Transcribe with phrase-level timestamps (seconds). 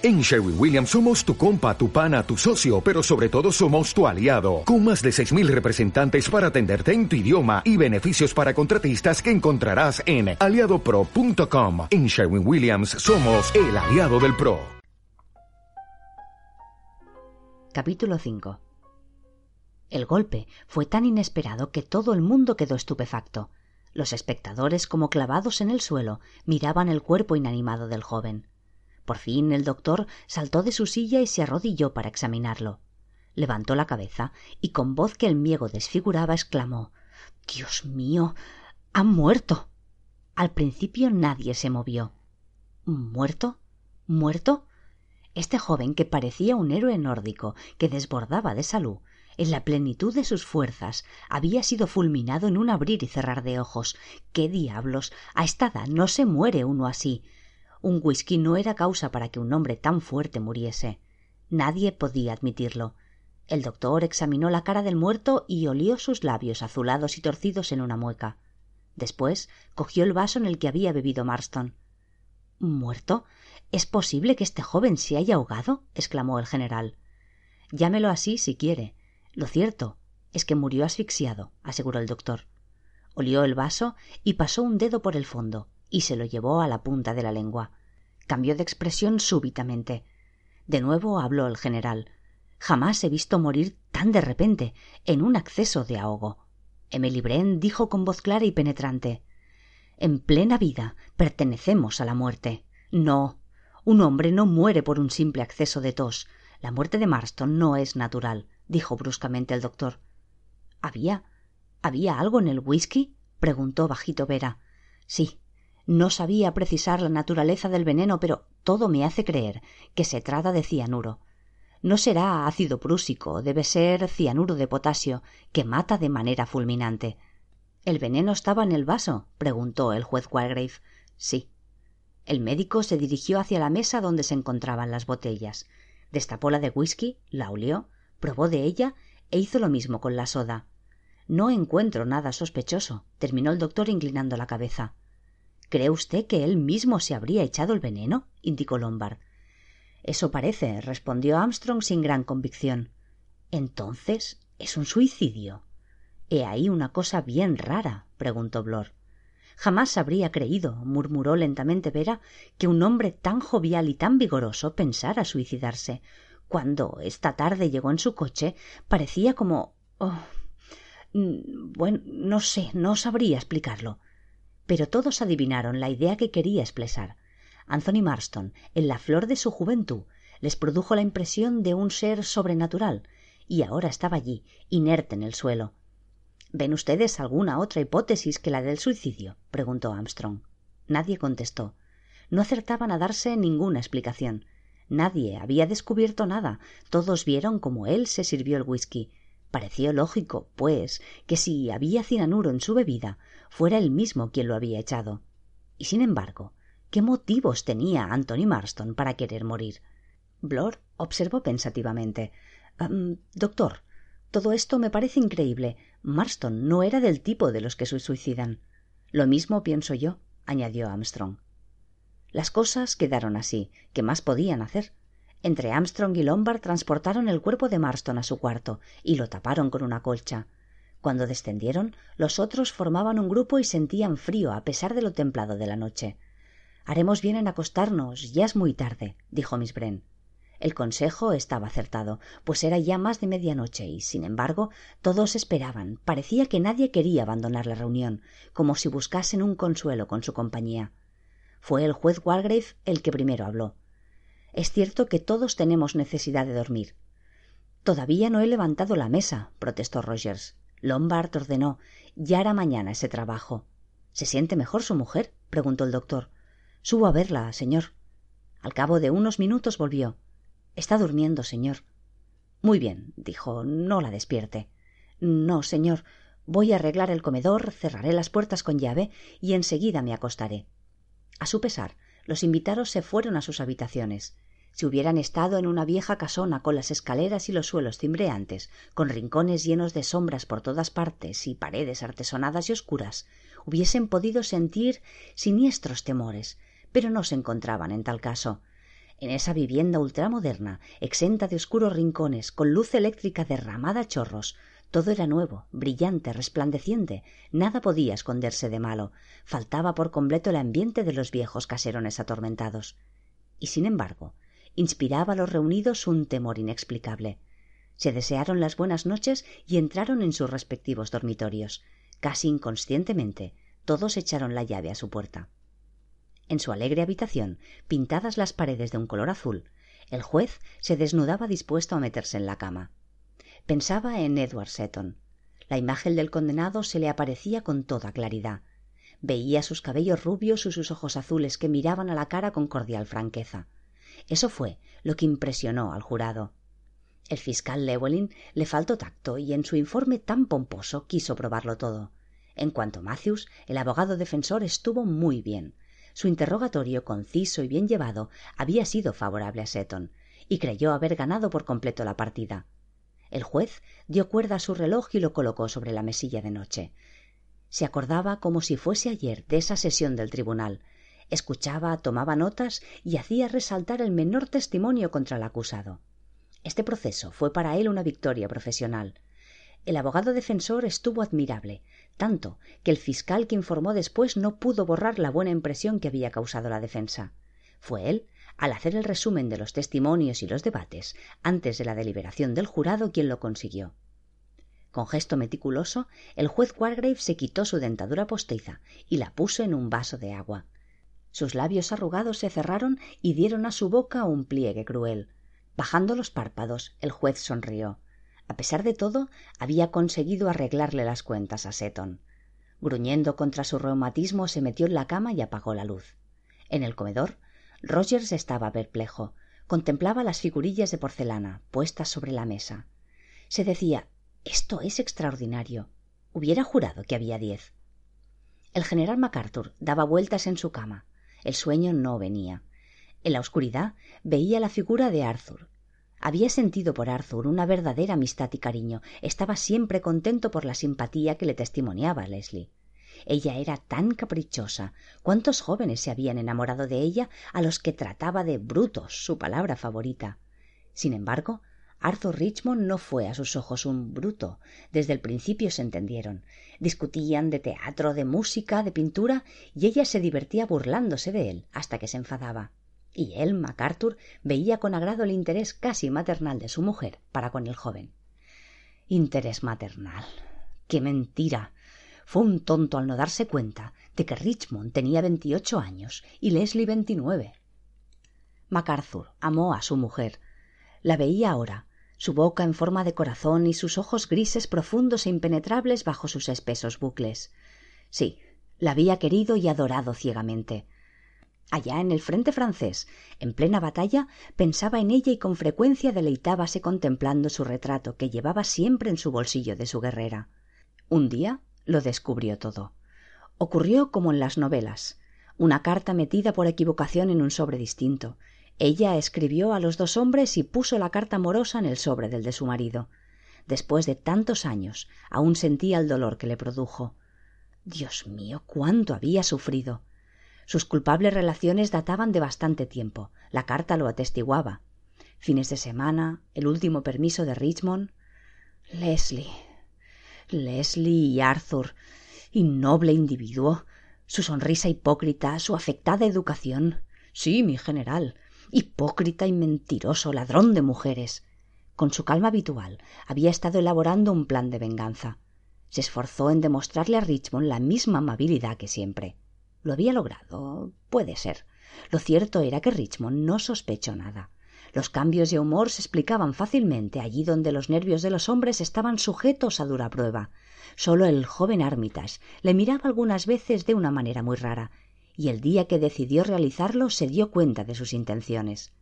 [0.00, 4.06] En Sherwin Williams somos tu compa, tu pana, tu socio, pero sobre todo somos tu
[4.06, 9.20] aliado, con más de 6.000 representantes para atenderte en tu idioma y beneficios para contratistas
[9.20, 11.88] que encontrarás en aliadopro.com.
[11.90, 14.60] En Sherwin Williams somos el aliado del PRO.
[17.72, 18.60] Capítulo 5
[19.90, 23.50] El golpe fue tan inesperado que todo el mundo quedó estupefacto.
[23.94, 28.46] Los espectadores, como clavados en el suelo, miraban el cuerpo inanimado del joven.
[29.08, 32.78] Por fin el doctor saltó de su silla y se arrodilló para examinarlo.
[33.34, 36.92] Levantó la cabeza y con voz que el miego desfiguraba exclamó
[37.50, 38.34] Dios mío.
[38.92, 39.70] ha muerto.
[40.34, 42.12] Al principio nadie se movió.
[42.84, 43.58] ¿Muerto?
[44.06, 44.66] ¿Muerto?
[45.34, 48.98] Este joven que parecía un héroe nórdico, que desbordaba de salud,
[49.38, 53.58] en la plenitud de sus fuerzas, había sido fulminado en un abrir y cerrar de
[53.58, 53.96] ojos.
[54.34, 55.14] ¿Qué diablos?
[55.34, 57.22] A esta edad no se muere uno así.
[57.80, 60.98] Un whisky no era causa para que un hombre tan fuerte muriese.
[61.48, 62.94] Nadie podía admitirlo.
[63.46, 67.80] El doctor examinó la cara del muerto y olió sus labios azulados y torcidos en
[67.80, 68.36] una mueca.
[68.96, 71.74] Después cogió el vaso en el que había bebido Marston.
[72.58, 73.24] ¿Muerto?
[73.70, 75.84] ¿Es posible que este joven se haya ahogado?
[75.94, 76.96] exclamó el general.
[77.70, 78.96] Llámelo así si quiere.
[79.32, 79.98] Lo cierto
[80.32, 82.48] es que murió asfixiado, aseguró el doctor.
[83.14, 83.94] Olió el vaso
[84.24, 87.22] y pasó un dedo por el fondo y se lo llevó a la punta de
[87.22, 87.72] la lengua.
[88.26, 90.04] Cambió de expresión súbitamente.
[90.66, 92.10] De nuevo habló el general.
[92.58, 96.46] Jamás he visto morir tan de repente, en un acceso de ahogo.
[96.90, 99.22] Emily Brent dijo con voz clara y penetrante
[99.96, 102.64] En plena vida pertenecemos a la muerte.
[102.90, 103.40] No.
[103.84, 106.28] Un hombre no muere por un simple acceso de tos.
[106.60, 110.00] La muerte de Marston no es natural, dijo bruscamente el doctor.
[110.80, 111.24] ¿Había.
[111.82, 113.16] ¿Había algo en el whisky?
[113.40, 114.58] preguntó bajito Vera.
[115.06, 115.40] Sí,
[115.88, 119.62] no sabía precisar la naturaleza del veneno, pero todo me hace creer
[119.94, 121.18] que se trata de cianuro.
[121.80, 127.16] No será ácido prúsico, debe ser cianuro de potasio, que mata de manera fulminante.
[127.86, 129.28] ¿El veneno estaba en el vaso?
[129.38, 130.72] preguntó el juez Walgrave.
[131.16, 131.48] Sí.
[132.26, 135.70] El médico se dirigió hacia la mesa donde se encontraban las botellas.
[136.12, 137.88] Destapó la de whisky, la olió,
[138.20, 138.94] probó de ella
[139.30, 140.66] e hizo lo mismo con la soda.
[141.28, 144.92] No encuentro nada sospechoso, terminó el doctor inclinando la cabeza.
[145.68, 148.26] ¿Cree usted que él mismo se habría echado el veneno?
[148.40, 149.18] indicó Lombard.
[150.02, 152.90] Eso parece, respondió Armstrong sin gran convicción.
[153.50, 155.62] Entonces, ¿es un suicidio?
[156.30, 158.92] He ahí una cosa bien rara, preguntó Blor.
[159.56, 162.20] Jamás habría creído, murmuró lentamente Vera,
[162.56, 166.00] que un hombre tan jovial y tan vigoroso pensara suicidarse.
[166.46, 168.54] Cuando esta tarde llegó en su coche,
[168.86, 169.74] parecía como.
[169.98, 170.18] Oh,
[171.12, 173.98] mm, bueno, no sé, no sabría explicarlo
[174.68, 177.16] pero todos adivinaron la idea que quería expresar.
[177.66, 180.02] Anthony Marston, en la flor de su juventud,
[180.40, 183.08] les produjo la impresión de un ser sobrenatural,
[183.48, 185.72] y ahora estaba allí, inerte en el suelo.
[186.52, 189.38] ¿Ven ustedes alguna otra hipótesis que la del suicidio?
[189.50, 190.40] preguntó Armstrong.
[190.86, 191.74] Nadie contestó.
[192.28, 194.44] No acertaban a darse ninguna explicación.
[194.90, 196.60] Nadie había descubierto nada.
[196.90, 199.12] Todos vieron cómo él se sirvió el whisky,
[199.50, 203.18] Pareció lógico, pues, que si había cianuro en su bebida,
[203.50, 205.22] fuera él mismo quien lo había echado.
[205.78, 206.52] Y sin embargo,
[206.90, 209.80] ¿qué motivos tenía Anthony Marston para querer morir?
[210.40, 212.32] Blor observó pensativamente.
[213.34, 213.82] doctor,
[214.30, 215.76] todo esto me parece increíble.
[216.02, 218.60] Marston no era del tipo de los que se suicidan.
[219.10, 221.38] Lo mismo pienso yo, añadió Armstrong.
[222.30, 223.70] Las cosas quedaron así.
[223.94, 224.92] ¿Qué más podían hacer?
[225.42, 229.70] Entre Armstrong y Lombard transportaron el cuerpo de Marston a su cuarto y lo taparon
[229.70, 230.46] con una colcha.
[231.00, 235.56] Cuando descendieron, los otros formaban un grupo y sentían frío a pesar de lo templado
[235.56, 236.16] de la noche.
[236.84, 240.02] Haremos bien en acostarnos, ya es muy tarde, dijo Miss Bren.
[240.58, 244.70] El consejo estaba acertado, pues era ya más de medianoche y, sin embargo,
[245.02, 246.00] todos esperaban.
[246.04, 248.22] Parecía que nadie quería abandonar la reunión,
[248.52, 250.90] como si buscasen un consuelo con su compañía.
[251.60, 253.76] Fue el juez Walgrave el que primero habló.
[254.58, 256.96] Es cierto que todos tenemos necesidad de dormir.
[257.84, 260.56] Todavía no he levantado la mesa, protestó Rogers.
[260.80, 261.78] Lombard ordenó.
[262.16, 263.66] Ya era mañana ese trabajo.
[264.10, 265.32] ¿Se siente mejor su mujer?
[265.48, 266.30] preguntó el doctor.
[266.82, 267.92] Subo a verla, señor.
[268.60, 270.16] Al cabo de unos minutos volvió.
[270.74, 271.84] Está durmiendo, señor.
[272.60, 273.62] Muy bien, dijo.
[273.62, 274.68] No la despierte.
[275.20, 276.02] No, señor.
[276.46, 280.66] Voy a arreglar el comedor, cerraré las puertas con llave y enseguida me acostaré.
[281.38, 284.34] A su pesar, los invitados se fueron a sus habitaciones
[284.78, 289.08] si hubieran estado en una vieja casona con las escaleras y los suelos cimbreantes, con
[289.08, 293.26] rincones llenos de sombras por todas partes y paredes artesonadas y oscuras,
[293.66, 295.02] hubiesen podido sentir
[295.34, 296.58] siniestros temores,
[296.92, 298.60] pero no se encontraban en tal caso.
[299.18, 304.54] En esa vivienda ultramoderna, exenta de oscuros rincones, con luz eléctrica derramada a chorros,
[304.92, 307.24] todo era nuevo, brillante, resplandeciente.
[307.50, 309.10] Nada podía esconderse de malo.
[309.44, 312.96] Faltaba por completo el ambiente de los viejos caserones atormentados.
[313.58, 314.34] Y sin embargo,
[314.78, 317.38] inspiraba a los reunidos un temor inexplicable.
[317.96, 321.82] Se desearon las buenas noches y entraron en sus respectivos dormitorios.
[322.20, 323.54] Casi inconscientemente,
[323.84, 325.48] todos echaron la llave a su puerta.
[326.48, 327.58] En su alegre habitación,
[327.88, 329.64] pintadas las paredes de un color azul,
[330.10, 332.92] el juez se desnudaba dispuesto a meterse en la cama.
[333.66, 335.18] Pensaba en Edward Seton.
[335.68, 338.62] La imagen del condenado se le aparecía con toda claridad.
[339.20, 343.06] Veía sus cabellos rubios y sus ojos azules que miraban a la cara con cordial
[343.06, 343.66] franqueza.
[344.26, 346.52] Eso fue lo que impresionó al jurado.
[347.28, 352.10] El fiscal Llewellyn le faltó tacto y en su informe tan pomposo quiso probarlo todo.
[352.54, 355.74] En cuanto a Matthews, el abogado defensor estuvo muy bien.
[356.14, 360.10] Su interrogatorio, conciso y bien llevado, había sido favorable a Seton,
[360.48, 362.66] y creyó haber ganado por completo la partida.
[363.30, 366.92] El juez dio cuerda a su reloj y lo colocó sobre la mesilla de noche.
[367.68, 370.80] Se acordaba como si fuese ayer de esa sesión del tribunal.
[371.30, 376.00] Escuchaba, tomaba notas y hacía resaltar el menor testimonio contra el acusado.
[376.64, 379.20] Este proceso fue para él una victoria profesional.
[379.84, 381.82] El abogado defensor estuvo admirable,
[382.16, 386.30] tanto que el fiscal que informó después no pudo borrar la buena impresión que había
[386.30, 387.32] causado la defensa.
[387.80, 388.26] Fue él
[388.56, 392.66] al hacer el resumen de los testimonios y los debates antes de la deliberación del
[392.66, 393.94] jurado quien lo consiguió.
[394.90, 399.74] Con gesto meticuloso, el juez Wargrave se quitó su dentadura postiza y la puso en
[399.74, 400.66] un vaso de agua.
[401.30, 405.28] Sus labios arrugados se cerraron y dieron a su boca un pliegue cruel.
[405.76, 407.98] Bajando los párpados, el juez sonrió.
[408.48, 409.28] A pesar de todo,
[409.58, 412.20] había conseguido arreglarle las cuentas a Seton.
[412.80, 416.16] Gruñendo contra su reumatismo, se metió en la cama y apagó la luz.
[416.68, 417.38] En el comedor,
[417.82, 419.34] Rogers estaba perplejo.
[419.66, 422.86] Contemplaba las figurillas de porcelana puestas sobre la mesa.
[423.48, 424.08] Se decía
[424.44, 425.90] esto es extraordinario.
[426.32, 427.74] Hubiera jurado que había diez.
[428.72, 431.04] El general MacArthur daba vueltas en su cama.
[431.48, 432.62] El sueño no venía.
[433.24, 435.70] En la oscuridad veía la figura de Arthur.
[436.20, 439.00] Había sentido por Arthur una verdadera amistad y cariño.
[439.22, 442.68] Estaba siempre contento por la simpatía que le testimoniaba Leslie.
[443.24, 444.92] Ella era tan caprichosa.
[445.22, 449.76] ¿Cuántos jóvenes se habían enamorado de ella a los que trataba de brutos, su palabra
[449.76, 450.36] favorita?
[450.92, 451.62] Sin embargo,
[452.00, 454.60] Arthur Richmond no fue a sus ojos un bruto.
[454.92, 456.44] Desde el principio se entendieron.
[456.78, 461.98] Discutían de teatro, de música, de pintura, y ella se divertía burlándose de él hasta
[461.98, 462.70] que se enfadaba.
[463.12, 467.66] Y él, MacArthur, veía con agrado el interés casi maternal de su mujer para con
[467.66, 468.12] el joven.
[469.08, 470.24] Interés maternal.
[470.86, 471.72] ¡Qué mentira!
[472.24, 476.86] Fue un tonto al no darse cuenta de que Richmond tenía veintiocho años y Leslie
[476.86, 477.54] veintinueve.
[478.68, 480.38] MacArthur amó a su mujer.
[481.02, 481.86] La veía ahora,
[482.18, 486.48] su boca en forma de corazón y sus ojos grises profundos e impenetrables bajo sus
[486.48, 487.52] espesos bucles.
[488.10, 488.38] Sí,
[488.78, 490.86] la había querido y adorado ciegamente.
[491.70, 493.06] Allá en el frente francés,
[493.38, 494.26] en plena batalla,
[494.56, 499.30] pensaba en ella y con frecuencia deleitábase contemplando su retrato que llevaba siempre en su
[499.30, 500.48] bolsillo de su guerrera.
[501.08, 502.94] Un día lo descubrió todo.
[503.58, 505.20] Ocurrió como en las novelas.
[505.56, 508.38] Una carta metida por equivocación en un sobre distinto.
[508.78, 512.44] Ella escribió a los dos hombres y puso la carta amorosa en el sobre del
[512.44, 513.08] de su marido.
[513.66, 517.16] Después de tantos años, aún sentía el dolor que le produjo.
[517.84, 520.02] Dios mío, cuánto había sufrido.
[520.66, 523.30] Sus culpables relaciones databan de bastante tiempo.
[523.50, 524.82] La carta lo atestiguaba.
[525.38, 528.12] Fines de semana, el último permiso de Richmond.
[528.92, 529.50] Leslie.
[530.48, 531.94] Leslie y Arthur,
[532.52, 533.84] innoble individuo,
[534.26, 537.02] su sonrisa hipócrita, su afectada educación.
[537.32, 538.34] Sí, mi general,
[538.70, 541.44] hipócrita y mentiroso, ladrón de mujeres.
[541.96, 545.38] Con su calma habitual, había estado elaborando un plan de venganza.
[545.90, 549.36] Se esforzó en demostrarle a Richmond la misma amabilidad que siempre.
[549.82, 550.92] Lo había logrado.
[551.10, 551.64] Puede ser.
[552.10, 554.50] Lo cierto era que Richmond no sospechó nada.
[554.92, 559.18] Los cambios de humor se explicaban fácilmente allí donde los nervios de los hombres estaban
[559.18, 560.50] sujetos a dura prueba.
[560.96, 564.90] Solo el joven Armitage le miraba algunas veces de una manera muy rara,
[565.38, 568.92] y el día que decidió realizarlo se dio cuenta de sus intenciones.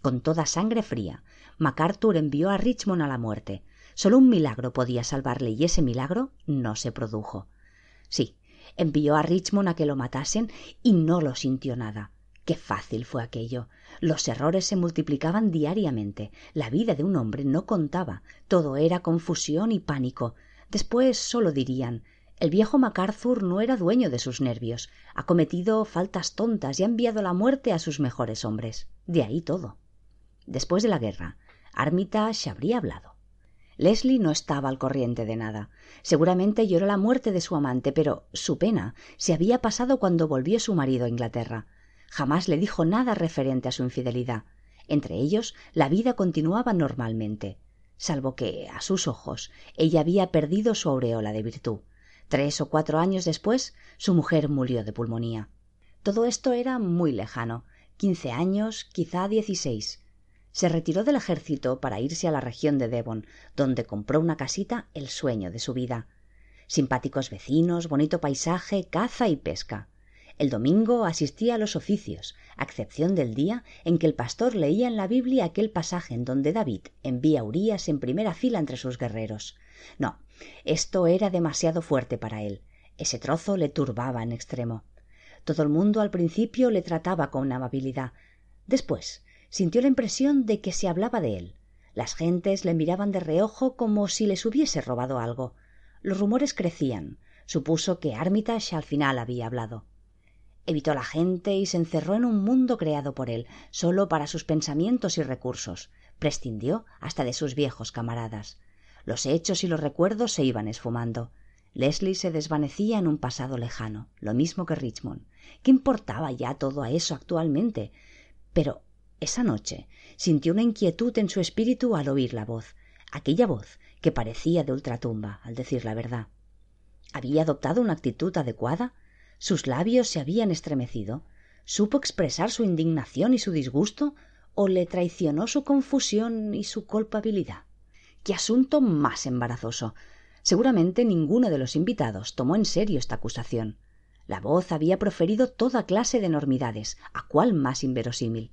[0.00, 1.22] Con toda sangre fría,
[1.58, 3.62] MacArthur envió a Richmond a la muerte.
[3.92, 7.48] Solo un milagro podía salvarle y ese milagro no se produjo.
[8.08, 8.34] Sí,
[8.78, 10.50] envió a Richmond a que lo matasen
[10.82, 12.12] y no lo sintió nada.
[12.46, 13.68] Qué fácil fue aquello.
[14.00, 16.32] Los errores se multiplicaban diariamente.
[16.54, 18.22] La vida de un hombre no contaba.
[18.48, 20.34] Todo era confusión y pánico.
[20.70, 22.04] Después solo dirían
[22.38, 24.90] el viejo MacArthur no era dueño de sus nervios.
[25.14, 28.88] Ha cometido faltas tontas y ha enviado la muerte a sus mejores hombres.
[29.06, 29.78] De ahí todo.
[30.46, 31.38] Después de la guerra,
[31.72, 33.14] Armitage habría hablado.
[33.76, 35.70] Leslie no estaba al corriente de nada.
[36.02, 40.60] Seguramente lloró la muerte de su amante, pero su pena se había pasado cuando volvió
[40.60, 41.66] su marido a Inglaterra.
[42.10, 44.44] Jamás le dijo nada referente a su infidelidad.
[44.86, 47.58] Entre ellos, la vida continuaba normalmente,
[47.96, 51.80] salvo que, a sus ojos, ella había perdido su aureola de virtud.
[52.34, 55.50] Tres o cuatro años después, su mujer murió de pulmonía.
[56.02, 57.62] Todo esto era muy lejano,
[57.96, 60.02] quince años, quizá dieciséis.
[60.50, 63.24] Se retiró del ejército para irse a la región de Devon,
[63.54, 66.08] donde compró una casita el sueño de su vida.
[66.66, 69.86] Simpáticos vecinos, bonito paisaje, caza y pesca.
[70.36, 74.88] El domingo asistía a los oficios, a excepción del día en que el pastor leía
[74.88, 78.76] en la Biblia aquel pasaje en donde David envía a Urías en primera fila entre
[78.76, 79.56] sus guerreros.
[79.98, 80.18] No,
[80.64, 82.62] esto era demasiado fuerte para él.
[82.96, 84.84] Ese trozo le turbaba en extremo.
[85.44, 88.12] Todo el mundo al principio le trataba con amabilidad.
[88.66, 91.56] Después sintió la impresión de que se hablaba de él.
[91.94, 95.54] Las gentes le miraban de reojo como si les hubiese robado algo.
[96.02, 97.18] Los rumores crecían.
[97.46, 99.84] Supuso que Armitage al final había hablado.
[100.66, 104.44] Evitó la gente y se encerró en un mundo creado por él, solo para sus
[104.44, 105.90] pensamientos y recursos.
[106.18, 108.58] Prescindió hasta de sus viejos camaradas.
[109.04, 111.30] Los hechos y los recuerdos se iban esfumando.
[111.74, 115.26] Leslie se desvanecía en un pasado lejano, lo mismo que Richmond.
[115.62, 117.92] ¿Qué importaba ya todo a eso actualmente?
[118.52, 118.82] Pero
[119.20, 122.76] esa noche sintió una inquietud en su espíritu al oír la voz,
[123.12, 126.28] aquella voz que parecía de ultratumba, al decir la verdad.
[127.12, 128.94] ¿Había adoptado una actitud adecuada?
[129.38, 131.24] sus labios se habían estremecido
[131.66, 134.14] supo expresar su indignación y su disgusto
[134.54, 137.64] o le traicionó su confusión y su culpabilidad
[138.24, 139.94] qué asunto más embarazoso.
[140.42, 143.78] Seguramente ninguno de los invitados tomó en serio esta acusación.
[144.26, 148.50] La voz había proferido toda clase de enormidades a cuál más inverosímil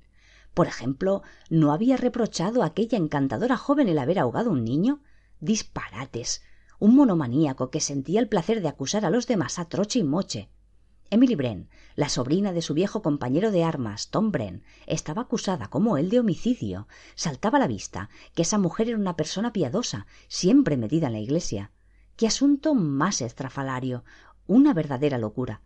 [0.54, 5.00] por ejemplo no había reprochado a aquella encantadora joven el haber ahogado un niño
[5.40, 6.42] disparates.
[6.78, 10.50] Un monomaníaco que sentía el placer de acusar a los demás a troche y moche
[11.12, 15.98] Emily Bren, la sobrina de su viejo compañero de armas, Tom Bren, estaba acusada como
[15.98, 16.88] él de homicidio.
[17.16, 21.18] Saltaba a la vista que esa mujer era una persona piadosa, siempre metida en la
[21.18, 21.70] iglesia.
[22.16, 24.04] Qué asunto más estrafalario.
[24.46, 25.60] Una verdadera locura.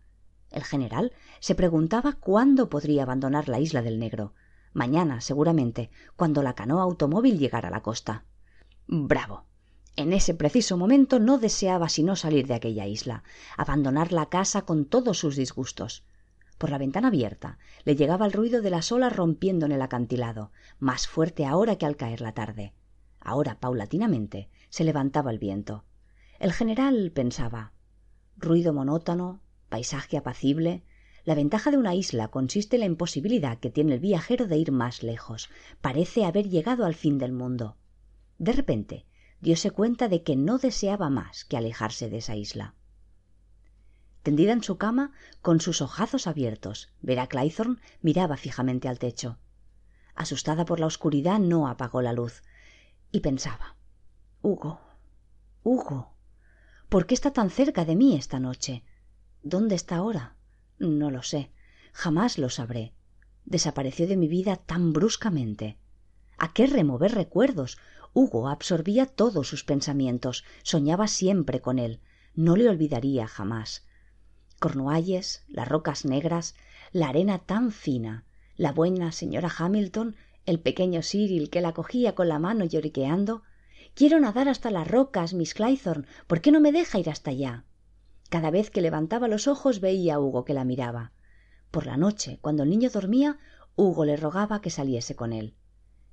[0.51, 4.33] El general se preguntaba cuándo podría abandonar la isla del Negro.
[4.73, 8.25] Mañana, seguramente, cuando la canoa automóvil llegara a la costa.
[8.85, 9.46] Bravo.
[9.97, 13.23] En ese preciso momento no deseaba sino salir de aquella isla,
[13.57, 16.03] abandonar la casa con todos sus disgustos.
[16.59, 20.51] Por la ventana abierta le llegaba el ruido de las olas rompiendo en el acantilado,
[20.77, 22.73] más fuerte ahora que al caer la tarde.
[23.19, 25.83] Ahora, paulatinamente, se levantaba el viento.
[26.37, 27.73] El general pensaba
[28.37, 30.83] ruido monótono, paisaje apacible.
[31.25, 34.71] La ventaja de una isla consiste en la imposibilidad que tiene el viajero de ir
[34.71, 35.49] más lejos.
[35.81, 37.77] Parece haber llegado al fin del mundo.
[38.37, 39.06] De repente
[39.41, 42.75] diose cuenta de que no deseaba más que alejarse de esa isla.
[44.23, 49.39] Tendida en su cama, con sus ojazos abiertos, Vera Claythorne miraba fijamente al techo.
[50.15, 52.41] Asustada por la oscuridad, no apagó la luz
[53.11, 53.77] y pensaba
[54.41, 54.81] Hugo,
[55.63, 56.13] Hugo,
[56.89, 58.83] ¿por qué está tan cerca de mí esta noche?
[59.43, 60.35] ¿Dónde está ahora?
[60.79, 61.51] No lo sé,
[61.93, 62.93] jamás lo sabré.
[63.45, 65.77] Desapareció de mi vida tan bruscamente.
[66.37, 67.77] ¿A qué remover recuerdos
[68.13, 71.99] Hugo absorbía todos sus pensamientos, soñaba siempre con él,
[72.33, 73.85] no le olvidaría jamás.
[74.59, 76.55] Cornualles, las rocas negras,
[76.91, 78.25] la arena tan fina,
[78.55, 80.15] la buena señora Hamilton,
[80.47, 83.43] el pequeño Cyril que la cogía con la mano lloriqueando.
[83.93, 86.07] Quiero nadar hasta las rocas, Miss Claythorne.
[86.25, 87.65] ¿Por qué no me deja ir hasta allá?
[88.29, 91.11] Cada vez que levantaba los ojos veía a Hugo que la miraba.
[91.69, 93.37] Por la noche, cuando el niño dormía,
[93.75, 95.55] Hugo le rogaba que saliese con él.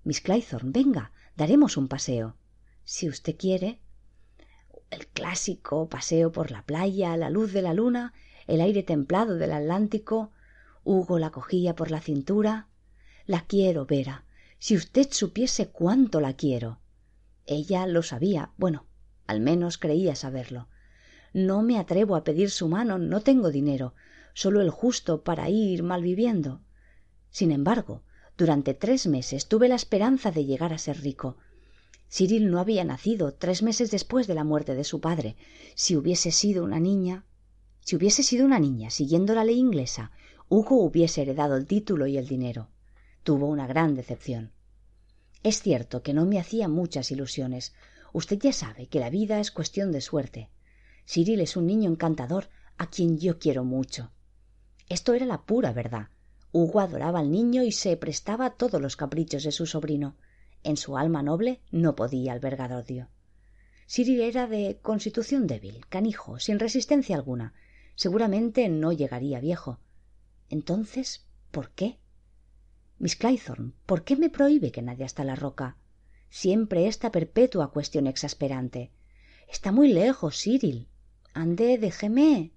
[0.04, 2.36] Miss Claythorne, venga, daremos un paseo.
[2.84, 3.80] Si usted quiere.
[4.90, 8.12] El clásico paseo por la playa la luz de la luna,
[8.46, 10.30] el aire templado del Atlántico.
[10.84, 12.68] Hugo la cogía por la cintura.
[13.26, 14.26] La quiero, Vera.
[14.58, 16.80] Si usted supiese cuánto la quiero.
[17.46, 18.52] Ella lo sabía.
[18.58, 18.86] Bueno,
[19.26, 20.68] al menos creía saberlo.
[21.32, 23.94] No me atrevo a pedir su mano, no tengo dinero,
[24.34, 26.60] solo el justo para ir malviviendo.
[27.30, 28.02] Sin embargo,
[28.36, 31.36] durante tres meses tuve la esperanza de llegar a ser rico.
[32.10, 35.36] Cyril no había nacido tres meses después de la muerte de su padre.
[35.76, 37.24] Si hubiese sido una niña.
[37.80, 40.10] Si hubiese sido una niña, siguiendo la ley inglesa,
[40.48, 42.70] Hugo hubiese heredado el título y el dinero.
[43.22, 44.52] Tuvo una gran decepción.
[45.42, 47.72] Es cierto que no me hacía muchas ilusiones.
[48.12, 50.50] Usted ya sabe que la vida es cuestión de suerte.
[51.06, 52.48] Cyril es un niño encantador
[52.78, 54.10] a quien yo quiero mucho.
[54.88, 56.08] Esto era la pura verdad
[56.56, 60.14] Hugo adoraba al niño y se prestaba a todos los caprichos de su sobrino.
[60.62, 63.08] En su alma noble no podía albergar odio.
[63.88, 67.54] Cyril era de constitución débil, canijo, sin resistencia alguna.
[67.96, 69.80] Seguramente no llegaría viejo.
[70.48, 71.98] Entonces, ¿por qué?
[73.00, 75.76] Miss Claythorne, ¿por qué me prohíbe que nadie hasta la roca?
[76.30, 78.92] Siempre esta perpetua cuestión exasperante.
[79.48, 80.86] Está muy lejos, Cyril.
[81.32, 82.52] Andé, déjeme.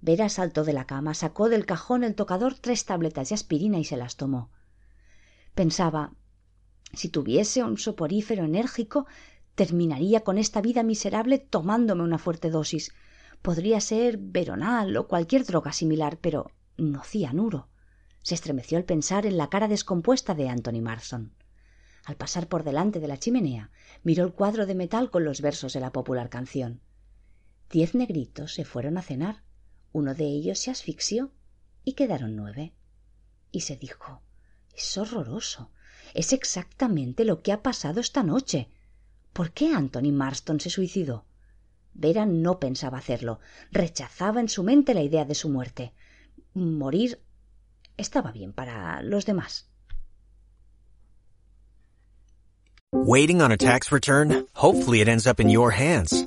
[0.00, 3.84] Vera saltó de la cama, sacó del cajón el tocador tres tabletas de aspirina y
[3.84, 4.50] se las tomó.
[5.54, 6.12] Pensaba,
[6.92, 9.06] si tuviese un soporífero enérgico,
[9.54, 12.92] terminaría con esta vida miserable tomándome una fuerte dosis.
[13.42, 17.68] Podría ser veronal o cualquier droga similar, pero no cianuro.
[18.22, 21.32] Se estremeció al pensar en la cara descompuesta de Anthony Marson.
[22.04, 23.70] Al pasar por delante de la chimenea,
[24.02, 26.80] miró el cuadro de metal con los versos de la popular canción.
[27.70, 29.42] Diez negritos se fueron a cenar.
[29.92, 31.32] Uno de ellos se asfixió
[31.84, 32.72] y quedaron nueve.
[33.50, 34.22] Y se dijo
[34.74, 35.70] Es horroroso.
[36.14, 38.68] Es exactamente lo que ha pasado esta noche.
[39.32, 41.24] ¿Por qué Anthony Marston se suicidó?
[41.94, 43.40] Vera no pensaba hacerlo.
[43.70, 45.92] Rechazaba en su mente la idea de su muerte.
[46.54, 47.20] Morir
[47.96, 49.68] estaba bien para los demás.
[52.92, 54.46] Waiting on a tax return?
[54.54, 56.26] Hopefully it ends up in your hands.